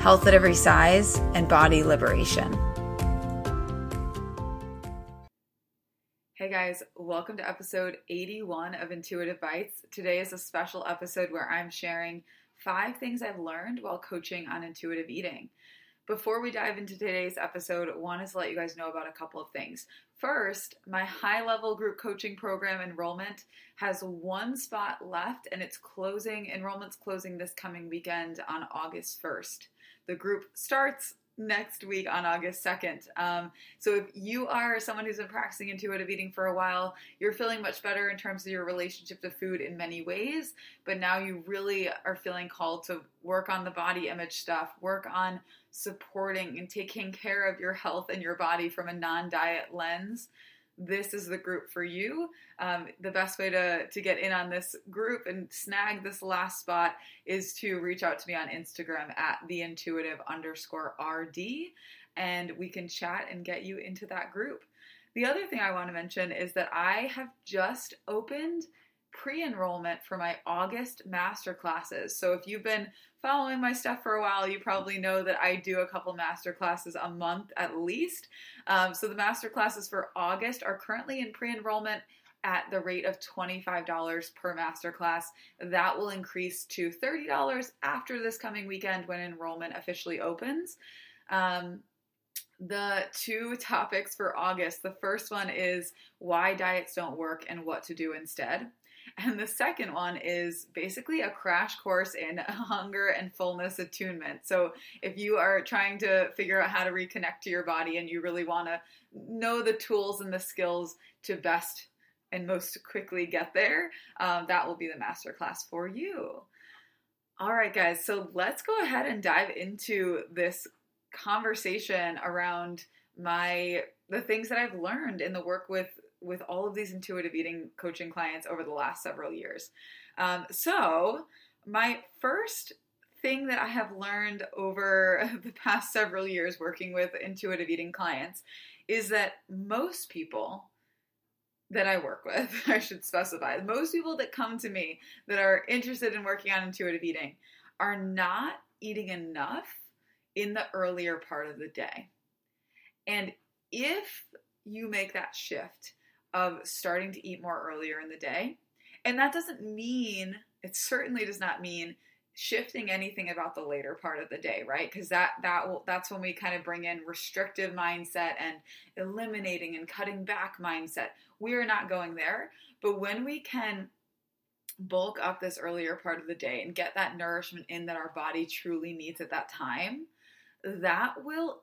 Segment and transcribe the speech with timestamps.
[0.00, 2.58] health at every size, and body liberation.
[6.32, 9.84] Hey guys, welcome to episode 81 of Intuitive Bites.
[9.90, 12.22] Today is a special episode where I'm sharing
[12.56, 15.50] five things I've learned while coaching on intuitive eating.
[16.06, 19.12] Before we dive into today's episode, I wanted to let you guys know about a
[19.12, 19.86] couple of things.
[20.20, 23.44] First, my high level group coaching program enrollment
[23.76, 26.50] has one spot left and it's closing.
[26.50, 29.68] Enrollment's closing this coming weekend on August 1st.
[30.08, 33.08] The group starts next week on August 2nd.
[33.16, 37.32] Um, so if you are someone who's been practicing intuitive eating for a while, you're
[37.32, 41.18] feeling much better in terms of your relationship to food in many ways, but now
[41.18, 46.58] you really are feeling called to work on the body image stuff, work on supporting
[46.58, 50.28] and taking care of your health and your body from a non-diet lens
[50.80, 52.30] this is the group for you.
[52.58, 56.60] Um, the best way to, to get in on this group and snag this last
[56.60, 56.94] spot
[57.26, 61.38] is to reach out to me on Instagram at the intuitive underscore RD
[62.16, 64.64] and we can chat and get you into that group.
[65.14, 68.64] The other thing I want to mention is that I have just opened
[69.12, 72.16] pre enrollment for my August master classes.
[72.16, 72.88] So if you've been
[73.22, 76.52] following my stuff for a while, you probably know that I do a couple master
[76.52, 78.28] classes a month at least.
[78.66, 82.02] Um, so the master classes for August are currently in pre enrollment
[82.44, 85.24] at the rate of $25 per masterclass.
[85.60, 90.78] That will increase to $30 after this coming weekend when enrollment officially opens.
[91.30, 91.80] Um,
[92.60, 97.82] the two topics for August the first one is why diets don't work and what
[97.84, 98.68] to do instead.
[99.18, 104.40] And the second one is basically a crash course in hunger and fullness attunement.
[104.44, 104.72] So,
[105.02, 108.20] if you are trying to figure out how to reconnect to your body and you
[108.20, 108.80] really want to
[109.12, 111.88] know the tools and the skills to best
[112.32, 116.42] and most quickly get there, um, that will be the masterclass for you.
[117.38, 120.66] All right, guys, so let's go ahead and dive into this
[121.12, 122.84] conversation around
[123.18, 125.88] my the things that I've learned in the work with
[126.20, 129.70] with all of these intuitive eating coaching clients over the last several years.
[130.18, 131.26] Um, so,
[131.66, 132.72] my first
[133.22, 138.42] thing that I have learned over the past several years working with intuitive eating clients
[138.88, 140.70] is that most people
[141.70, 145.64] that I work with, I should specify, most people that come to me that are
[145.68, 147.36] interested in working on intuitive eating
[147.78, 149.68] are not eating enough
[150.34, 152.10] in the earlier part of the day.
[153.06, 153.32] And
[153.72, 154.24] if
[154.64, 155.94] you make that shift
[156.34, 158.56] of starting to eat more earlier in the day.
[159.04, 161.96] And that doesn't mean, it certainly does not mean
[162.34, 164.90] shifting anything about the later part of the day, right?
[164.90, 168.56] Because that that will that's when we kind of bring in restrictive mindset and
[168.96, 171.08] eliminating and cutting back mindset.
[171.38, 172.50] We are not going there,
[172.82, 173.88] but when we can
[174.78, 178.12] bulk up this earlier part of the day and get that nourishment in that our
[178.14, 180.06] body truly needs at that time,
[180.64, 181.62] that will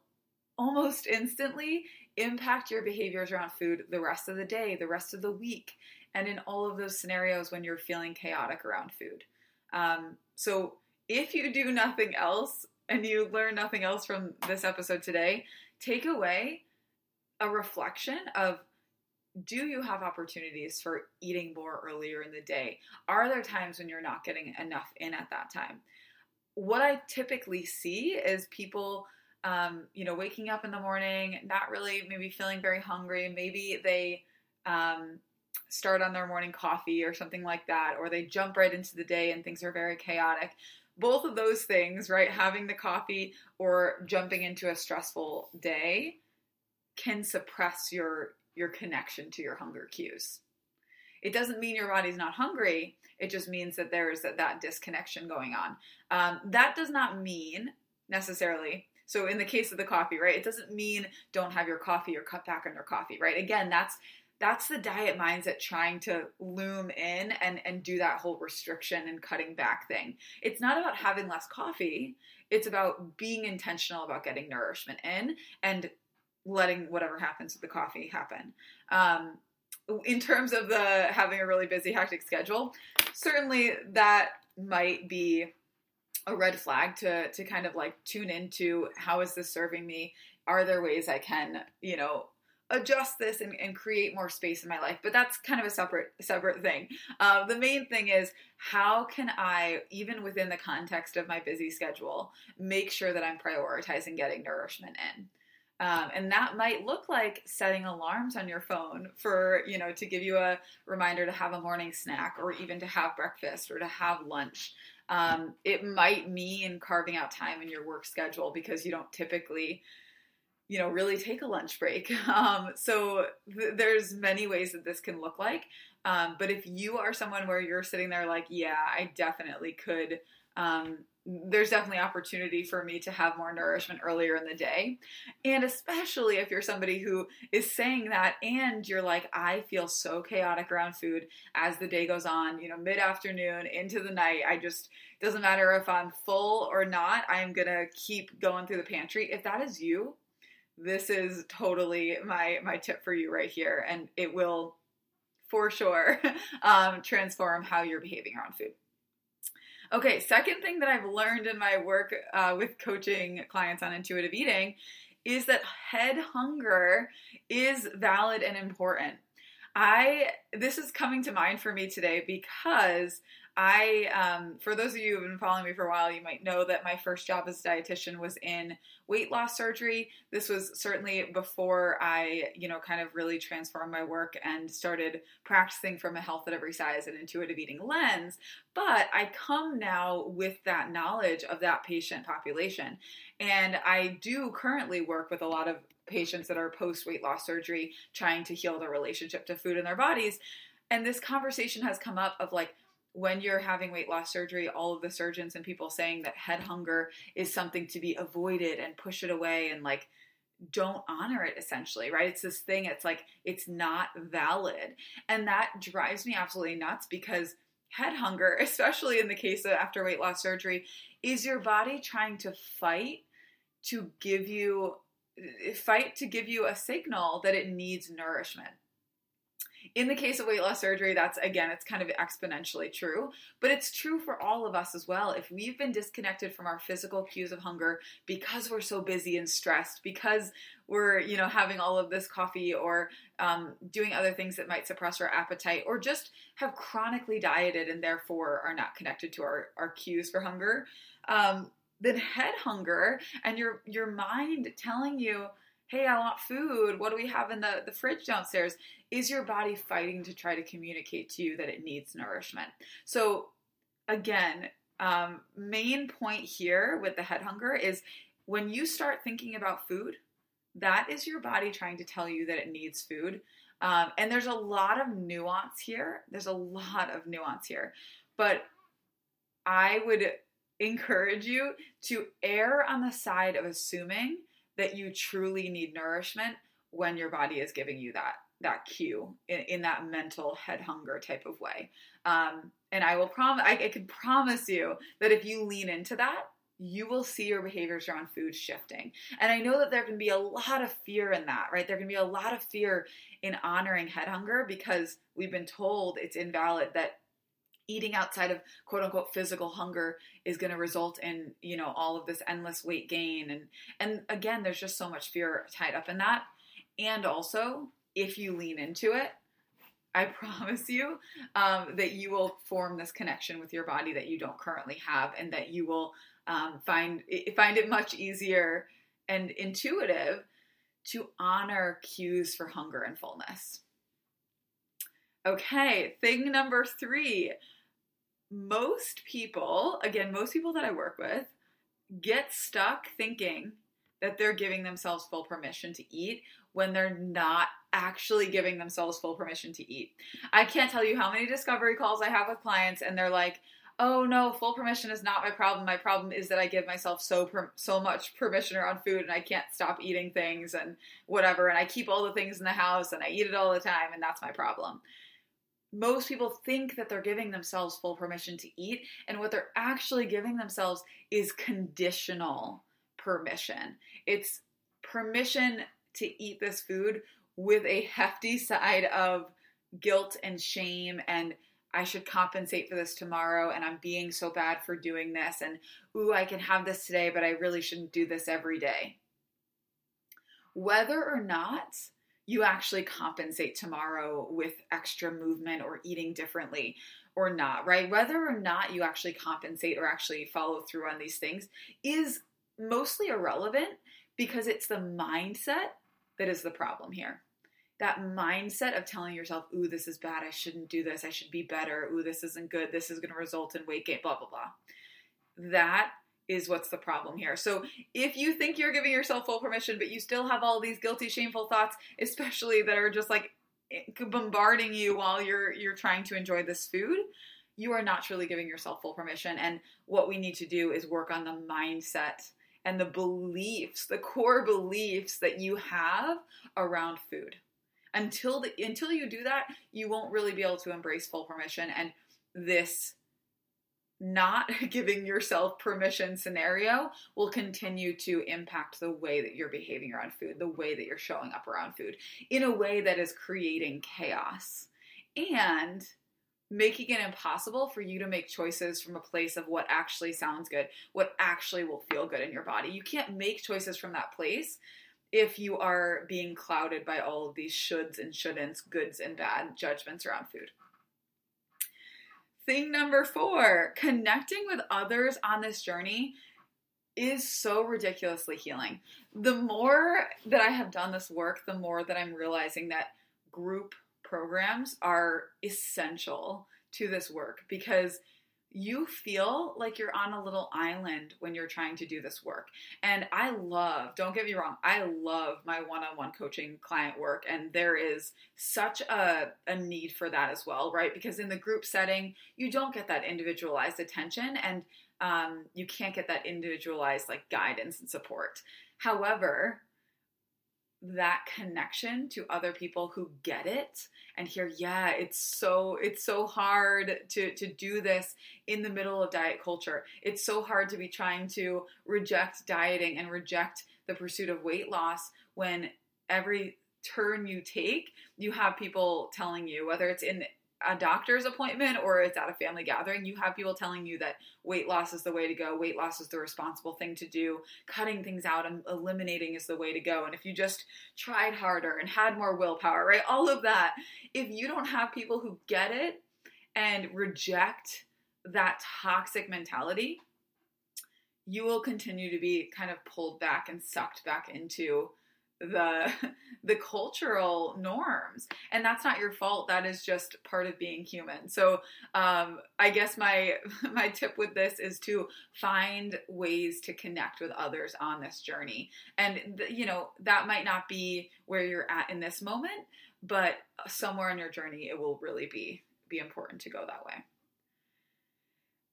[0.57, 1.85] almost instantly
[2.17, 5.73] impact your behaviors around food the rest of the day, the rest of the week,
[6.13, 9.23] and in all of those scenarios when you're feeling chaotic around food.
[9.73, 10.75] Um, so,
[11.07, 15.45] if you do nothing else and you learn nothing else from this episode today,
[15.79, 16.63] take away
[17.39, 18.59] a reflection of
[19.45, 22.79] do you have opportunities for eating more earlier in the day?
[23.07, 25.79] Are there times when you're not getting enough in at that time?
[26.55, 29.05] What I typically see is people
[29.47, 33.31] um, you know, waking up in the morning, not really maybe feeling very hungry.
[33.33, 34.23] Maybe they
[34.65, 35.19] um,
[35.69, 39.05] start on their morning coffee or something like that, or they jump right into the
[39.05, 40.51] day and things are very chaotic.
[40.97, 46.15] Both of those things, right, having the coffee or jumping into a stressful day
[46.97, 50.39] can suppress your your connection to your hunger cues.
[51.21, 52.97] It doesn't mean your body's not hungry.
[53.17, 55.77] It just means that there's that, that disconnection going on.
[56.11, 57.69] Um, that does not mean
[58.09, 61.79] necessarily so in the case of the coffee, right, it doesn't mean don't have your
[61.79, 63.37] coffee or cut back on your coffee, right?
[63.37, 63.95] Again, that's
[64.39, 69.21] that's the diet mindset trying to loom in and and do that whole restriction and
[69.21, 70.15] cutting back thing.
[70.43, 72.17] It's not about having less coffee.
[72.51, 75.89] It's about being intentional about getting nourishment in and
[76.45, 78.53] letting whatever happens with the coffee happen.
[78.91, 79.37] Um,
[80.05, 82.73] in terms of the having a really busy hectic schedule,
[83.13, 85.53] certainly that might be
[86.27, 90.13] a red flag to to kind of like tune into how is this serving me?
[90.45, 92.27] Are there ways I can, you know,
[92.69, 94.99] adjust this and, and, create more space in my life?
[95.01, 96.89] But that's kind of a separate separate thing.
[97.19, 101.69] Uh, the main thing is how can i even within the context of my busy
[101.69, 105.27] schedule make sure that i'm prioritizing getting nourishment in?
[105.79, 110.05] Um, and that might look like setting alarms on your phone for you know to
[110.05, 113.79] give you a reminder to have a morning snack or even to have breakfast or
[113.79, 114.73] to have lunch
[115.09, 119.81] um, it might mean carving out time in your work schedule because you don't typically
[120.67, 122.11] you know really take a lunch break.
[122.27, 123.25] Um, so
[123.57, 125.63] th- there's many ways that this can look like.
[126.05, 130.19] Um, but if you are someone where you're sitting there like yeah i definitely could
[130.55, 134.97] um, there's definitely opportunity for me to have more nourishment earlier in the day.
[135.43, 140.21] And especially if you're somebody who is saying that and you're like i feel so
[140.21, 144.57] chaotic around food as the day goes on you know mid-afternoon into the night i
[144.57, 144.89] just
[145.21, 149.29] doesn't matter if i'm full or not i'm gonna keep going through the pantry.
[149.31, 150.15] If that is you
[150.77, 154.75] this is totally my my tip for you right here and it will
[155.49, 156.21] for sure
[156.61, 158.73] um, transform how you're behaving around food
[159.93, 164.33] okay second thing that i've learned in my work uh, with coaching clients on intuitive
[164.33, 164.75] eating
[165.27, 165.61] is that
[165.91, 167.09] head hunger
[167.49, 169.15] is valid and important.
[169.75, 173.19] I this is coming to mind for me today because
[173.59, 176.43] I, um, for those of you who've been following me for a while, you might
[176.43, 178.77] know that my first job as a dietitian was in
[179.07, 180.11] weight loss surgery.
[180.31, 185.21] This was certainly before I, you know, kind of really transformed my work and started
[185.43, 188.37] practicing from a health at every size and intuitive eating lens.
[188.75, 192.99] But I come now with that knowledge of that patient population.
[193.39, 197.43] And I do currently work with a lot of patients that are post weight loss
[197.43, 200.37] surgery trying to heal their relationship to food in their bodies.
[200.91, 202.75] And this conversation has come up of like,
[203.17, 206.59] when you're having weight loss surgery, all of the surgeons and people saying that head
[206.59, 210.07] hunger is something to be avoided and push it away and like
[210.71, 212.29] don't honor it essentially, right?
[212.29, 214.95] It's this thing, it's like it's not valid.
[215.27, 217.55] And that drives me absolutely nuts because
[217.89, 220.85] head hunger, especially in the case of after weight loss surgery,
[221.23, 223.21] is your body trying to fight
[223.85, 224.93] to give you
[225.73, 228.69] fight to give you a signal that it needs nourishment.
[229.97, 233.71] In the case of weight loss surgery, that's again, it's kind of exponentially true, but
[233.71, 235.31] it's true for all of us as well.
[235.31, 239.49] If we've been disconnected from our physical cues of hunger because we're so busy and
[239.49, 240.51] stressed, because
[240.87, 243.09] we're, you know, having all of this coffee or
[243.39, 248.03] um, doing other things that might suppress our appetite, or just have chronically dieted and
[248.03, 250.85] therefore are not connected to our, our cues for hunger,
[251.27, 251.71] um,
[252.01, 255.47] then head hunger and your your mind telling you
[255.87, 256.99] hey, I want food.
[256.99, 258.75] What do we have in the, the fridge downstairs?
[259.09, 262.67] Is your body fighting to try to communicate to you that it needs nourishment?
[263.05, 263.47] So,
[264.07, 264.69] again,
[264.99, 268.01] um, main point here with the head hunger is
[268.45, 270.15] when you start thinking about food,
[270.75, 273.41] that is your body trying to tell you that it needs food.
[273.81, 276.21] Um, and there's a lot of nuance here.
[276.31, 277.93] There's a lot of nuance here.
[278.37, 278.63] But
[279.65, 280.31] I would
[280.79, 281.73] encourage you
[282.03, 284.37] to err on the side of assuming
[284.77, 286.55] that you truly need nourishment
[286.91, 291.19] when your body is giving you that that cue in, in that mental head hunger
[291.19, 291.91] type of way.
[292.25, 296.15] Um, and I will promise, I, I can promise you that if you lean into
[296.15, 296.45] that,
[296.79, 299.11] you will see your behaviors around food shifting.
[299.39, 301.87] And I know that there can be a lot of fear in that, right?
[301.87, 303.07] There can be a lot of fear
[303.41, 307.19] in honoring head hunger because we've been told it's invalid that
[307.87, 312.17] eating outside of quote unquote physical hunger is going to result in you know all
[312.17, 313.49] of this endless weight gain.
[313.49, 313.61] And
[313.99, 316.43] and again there's just so much fear tied up in that.
[316.99, 319.29] And also if you lean into it
[320.15, 321.19] i promise you
[321.55, 325.31] um, that you will form this connection with your body that you don't currently have
[325.37, 326.13] and that you will
[326.47, 327.21] um, find
[327.55, 328.87] find it much easier
[329.27, 330.43] and intuitive
[331.03, 333.81] to honor cues for hunger and fullness.
[335.45, 337.53] Okay, thing number three
[338.49, 341.45] most people, again, most people that I work with,
[342.21, 343.73] get stuck thinking
[344.21, 349.35] that they're giving themselves full permission to eat when they're not actually giving themselves full
[349.35, 350.11] permission to eat.
[350.53, 353.61] I can't tell you how many discovery calls I have with clients and they're like,
[353.99, 355.85] "Oh no, full permission is not my problem.
[355.85, 359.31] My problem is that I give myself so per- so much permission around food and
[359.31, 362.71] I can't stop eating things and whatever and I keep all the things in the
[362.71, 365.01] house and I eat it all the time and that's my problem."
[365.93, 370.25] Most people think that they're giving themselves full permission to eat, and what they're actually
[370.25, 372.83] giving themselves is conditional
[373.17, 373.97] permission.
[374.25, 374.61] It's
[375.01, 375.81] permission
[376.15, 377.21] to eat this food
[377.55, 379.45] with a hefty side of
[379.99, 381.53] guilt and shame and
[381.93, 385.79] I should compensate for this tomorrow and I'm being so bad for doing this and
[386.15, 389.17] ooh I can have this today but I really shouldn't do this every day.
[390.73, 391.95] whether or not
[392.47, 396.95] you actually compensate tomorrow with extra movement or eating differently
[397.35, 398.09] or not, right?
[398.09, 401.67] Whether or not you actually compensate or actually follow through on these things
[402.03, 402.39] is
[402.79, 403.89] mostly irrelevant
[404.37, 405.91] because it's the mindset
[406.39, 407.43] that is the problem here.
[407.99, 411.51] That mindset of telling yourself, ooh, this is bad, I shouldn't do this, I should
[411.51, 414.49] be better, ooh, this isn't good, this is gonna result in weight gain, blah, blah,
[414.49, 415.71] blah.
[415.71, 416.11] That
[416.47, 417.55] is what's the problem here.
[417.55, 420.99] So if you think you're giving yourself full permission, but you still have all these
[420.99, 423.51] guilty, shameful thoughts, especially that are just like
[423.91, 427.19] eh, bombarding you while you're you're trying to enjoy this food,
[427.75, 429.57] you are not truly giving yourself full permission.
[429.57, 432.49] And what we need to do is work on the mindset
[432.85, 436.37] and the beliefs, the core beliefs that you have
[436.77, 437.55] around food.
[438.13, 441.89] Until the, until you do that, you won't really be able to embrace full permission
[441.95, 442.11] and
[442.55, 443.13] this
[444.19, 450.33] not giving yourself permission scenario will continue to impact the way that you're behaving around
[450.33, 452.15] food, the way that you're showing up around food,
[452.49, 454.87] in a way that is creating chaos
[455.35, 456.03] and
[456.69, 460.67] making it impossible for you to make choices from a place of what actually sounds
[460.67, 462.89] good, what actually will feel good in your body.
[462.89, 464.77] You can't make choices from that place
[465.31, 469.77] if you are being clouded by all of these shoulds and shouldn'ts, goods and bad
[469.77, 470.71] judgments around food.
[472.67, 476.33] Thing number four connecting with others on this journey
[477.15, 478.99] is so ridiculously healing.
[479.33, 483.13] The more that I have done this work, the more that I'm realizing that
[483.53, 488.19] group programs are essential to this work because
[488.71, 492.67] you feel like you're on a little island when you're trying to do this work.
[493.01, 497.19] And I love, don't get me wrong, I love my one on one coaching client
[497.19, 497.45] work.
[497.49, 501.13] And there is such a, a need for that as well, right?
[501.13, 504.83] Because in the group setting, you don't get that individualized attention and
[505.19, 508.61] um, you can't get that individualized like guidance and support.
[508.97, 509.81] However,
[511.15, 516.45] that connection to other people who get it and hear yeah it's so it's so
[516.45, 518.35] hard to to do this
[518.67, 520.03] in the middle of diet culture.
[520.21, 524.91] It's so hard to be trying to reject dieting and reject the pursuit of weight
[524.91, 525.89] loss when
[526.29, 530.43] every turn you take you have people telling you whether it's in
[530.85, 534.35] a doctor's appointment or it's at a family gathering, you have people telling you that
[534.63, 537.59] weight loss is the way to go, weight loss is the responsible thing to do,
[537.87, 540.25] cutting things out and eliminating is the way to go.
[540.25, 540.85] And if you just
[541.17, 543.21] tried harder and had more willpower, right?
[543.27, 543.95] All of that.
[544.33, 546.21] If you don't have people who get it
[546.75, 548.05] and reject
[548.45, 550.17] that toxic mentality,
[551.45, 555.09] you will continue to be kind of pulled back and sucked back into
[555.59, 556.11] the
[556.63, 558.47] the cultural norms.
[558.71, 559.67] And that's not your fault.
[559.69, 561.47] That is just part of being human.
[561.47, 561.81] So
[562.13, 563.55] um, i guess my
[563.93, 568.89] my tip with this is to find ways to connect with others on this journey.
[569.17, 572.87] And you know that might not be where you're at in this moment
[573.23, 573.55] but
[573.87, 577.25] somewhere in your journey it will really be be important to go that way.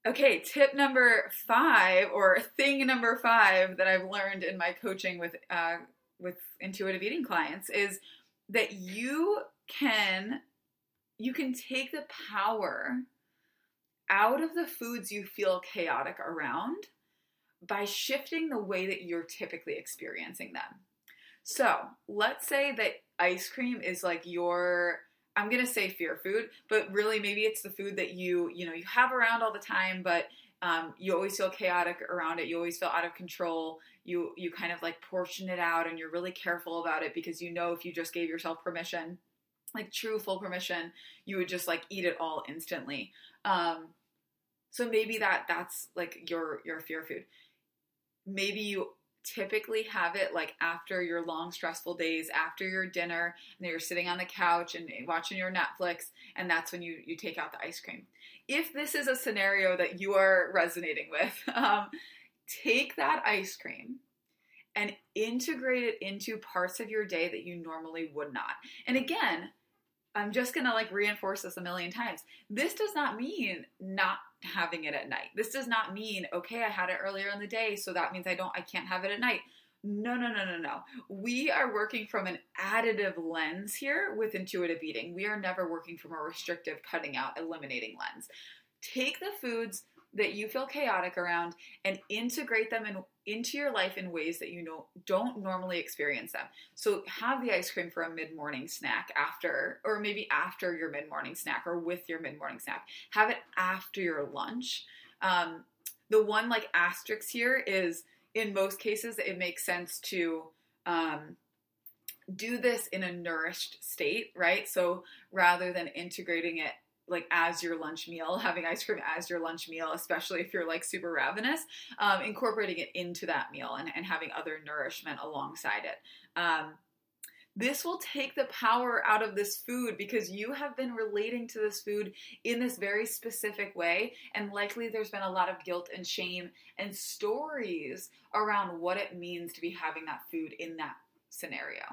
[0.06, 5.34] Okay, tip number five, or thing number five that I've learned in my coaching with
[5.48, 5.76] uh,
[6.18, 8.00] with intuitive eating clients is
[8.48, 10.40] that you can
[11.18, 12.96] you can take the power
[14.10, 16.76] out of the foods you feel chaotic around
[17.66, 20.80] by shifting the way that you're typically experiencing them.
[21.44, 21.78] So,
[22.08, 25.00] let's say that ice cream is like your
[25.36, 28.66] I'm going to say fear food, but really maybe it's the food that you, you
[28.66, 30.26] know, you have around all the time but
[30.62, 32.46] um, you always feel chaotic around it.
[32.46, 33.80] You always feel out of control.
[34.04, 37.40] You you kind of like portion it out, and you're really careful about it because
[37.40, 39.18] you know if you just gave yourself permission,
[39.74, 40.92] like true full permission,
[41.24, 43.12] you would just like eat it all instantly.
[43.44, 43.88] Um,
[44.70, 47.24] so maybe that that's like your your fear food.
[48.26, 48.88] Maybe you
[49.24, 54.06] typically have it like after your long stressful days after your dinner and you're sitting
[54.06, 57.66] on the couch and watching your netflix and that's when you you take out the
[57.66, 58.06] ice cream
[58.48, 61.86] if this is a scenario that you are resonating with um,
[62.46, 63.96] take that ice cream
[64.76, 69.50] and integrate it into parts of your day that you normally would not and again
[70.14, 72.20] i'm just gonna like reinforce this a million times
[72.50, 75.30] this does not mean not having it at night.
[75.34, 78.26] This does not mean, okay, I had it earlier in the day, so that means
[78.26, 79.40] I don't I can't have it at night.
[79.82, 80.78] No, no, no, no, no.
[81.10, 85.14] We are working from an additive lens here with intuitive eating.
[85.14, 88.28] We are never working from a restrictive, cutting out, eliminating lens.
[88.80, 89.84] Take the foods
[90.14, 91.54] that you feel chaotic around
[91.84, 96.32] and integrate them in, into your life in ways that you know don't normally experience
[96.32, 96.46] them.
[96.74, 101.34] So have the ice cream for a mid-morning snack after or maybe after your mid-morning
[101.34, 102.86] snack or with your mid-morning snack.
[103.10, 104.84] Have it after your lunch.
[105.20, 105.64] Um,
[106.10, 108.04] the one like asterisk here is
[108.34, 110.44] in most cases it makes sense to
[110.86, 111.36] um,
[112.34, 114.68] do this in a nourished state, right?
[114.68, 116.72] So rather than integrating it
[117.08, 120.66] like as your lunch meal, having ice cream as your lunch meal, especially if you're
[120.66, 121.60] like super ravenous,
[121.98, 125.98] um, incorporating it into that meal and, and having other nourishment alongside it.
[126.38, 126.74] Um,
[127.56, 131.60] this will take the power out of this food because you have been relating to
[131.60, 134.14] this food in this very specific way.
[134.34, 139.16] And likely there's been a lot of guilt and shame and stories around what it
[139.16, 140.96] means to be having that food in that
[141.30, 141.84] scenario.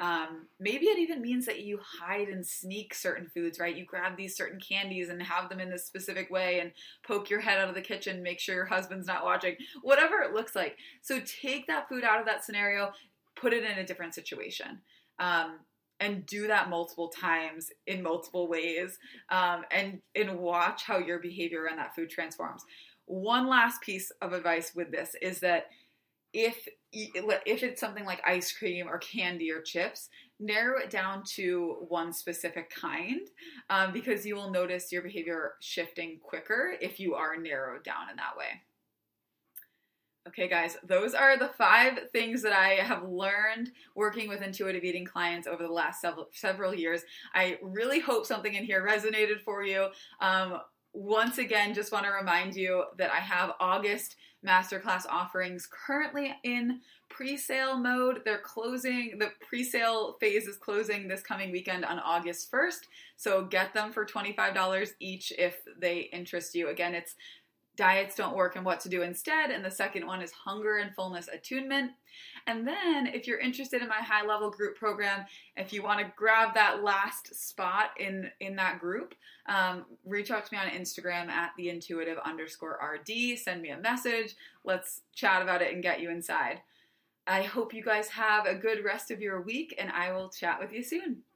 [0.00, 3.76] Um, maybe it even means that you hide and sneak certain foods, right?
[3.76, 6.72] You grab these certain candies and have them in this specific way and
[7.06, 10.34] poke your head out of the kitchen, make sure your husband's not watching, whatever it
[10.34, 10.76] looks like.
[11.02, 12.92] So take that food out of that scenario,
[13.34, 14.80] put it in a different situation.
[15.18, 15.58] Um,
[16.00, 19.00] and do that multiple times in multiple ways
[19.30, 22.64] um, and and watch how your behavior around that food transforms
[23.08, 25.66] one last piece of advice with this is that
[26.32, 30.08] if if it's something like ice cream or candy or chips
[30.40, 33.20] narrow it down to one specific kind
[33.70, 38.16] um, because you will notice your behavior shifting quicker if you are narrowed down in
[38.16, 38.62] that way
[40.28, 45.06] Okay, guys, those are the five things that I have learned working with intuitive eating
[45.06, 47.00] clients over the last several years.
[47.32, 49.88] I really hope something in here resonated for you.
[50.20, 50.58] Um,
[50.92, 56.80] once again, just want to remind you that I have August masterclass offerings currently in
[57.08, 58.22] pre-sale mode.
[58.24, 59.18] They're closing.
[59.18, 62.80] The pre-sale phase is closing this coming weekend on August 1st.
[63.16, 66.68] So get them for $25 each if they interest you.
[66.68, 67.14] Again, it's
[67.78, 69.50] diets don't work and what to do instead.
[69.50, 71.92] And the second one is hunger and fullness attunement.
[72.46, 75.24] And then, if you're interested in my high level group program,
[75.56, 79.14] if you want to grab that last spot in in that group,
[79.46, 83.38] um, reach out to me on Instagram at the intuitive underscore rd.
[83.38, 84.34] Send me a message.
[84.64, 86.60] Let's chat about it and get you inside.
[87.26, 90.58] I hope you guys have a good rest of your week, and I will chat
[90.58, 91.27] with you soon.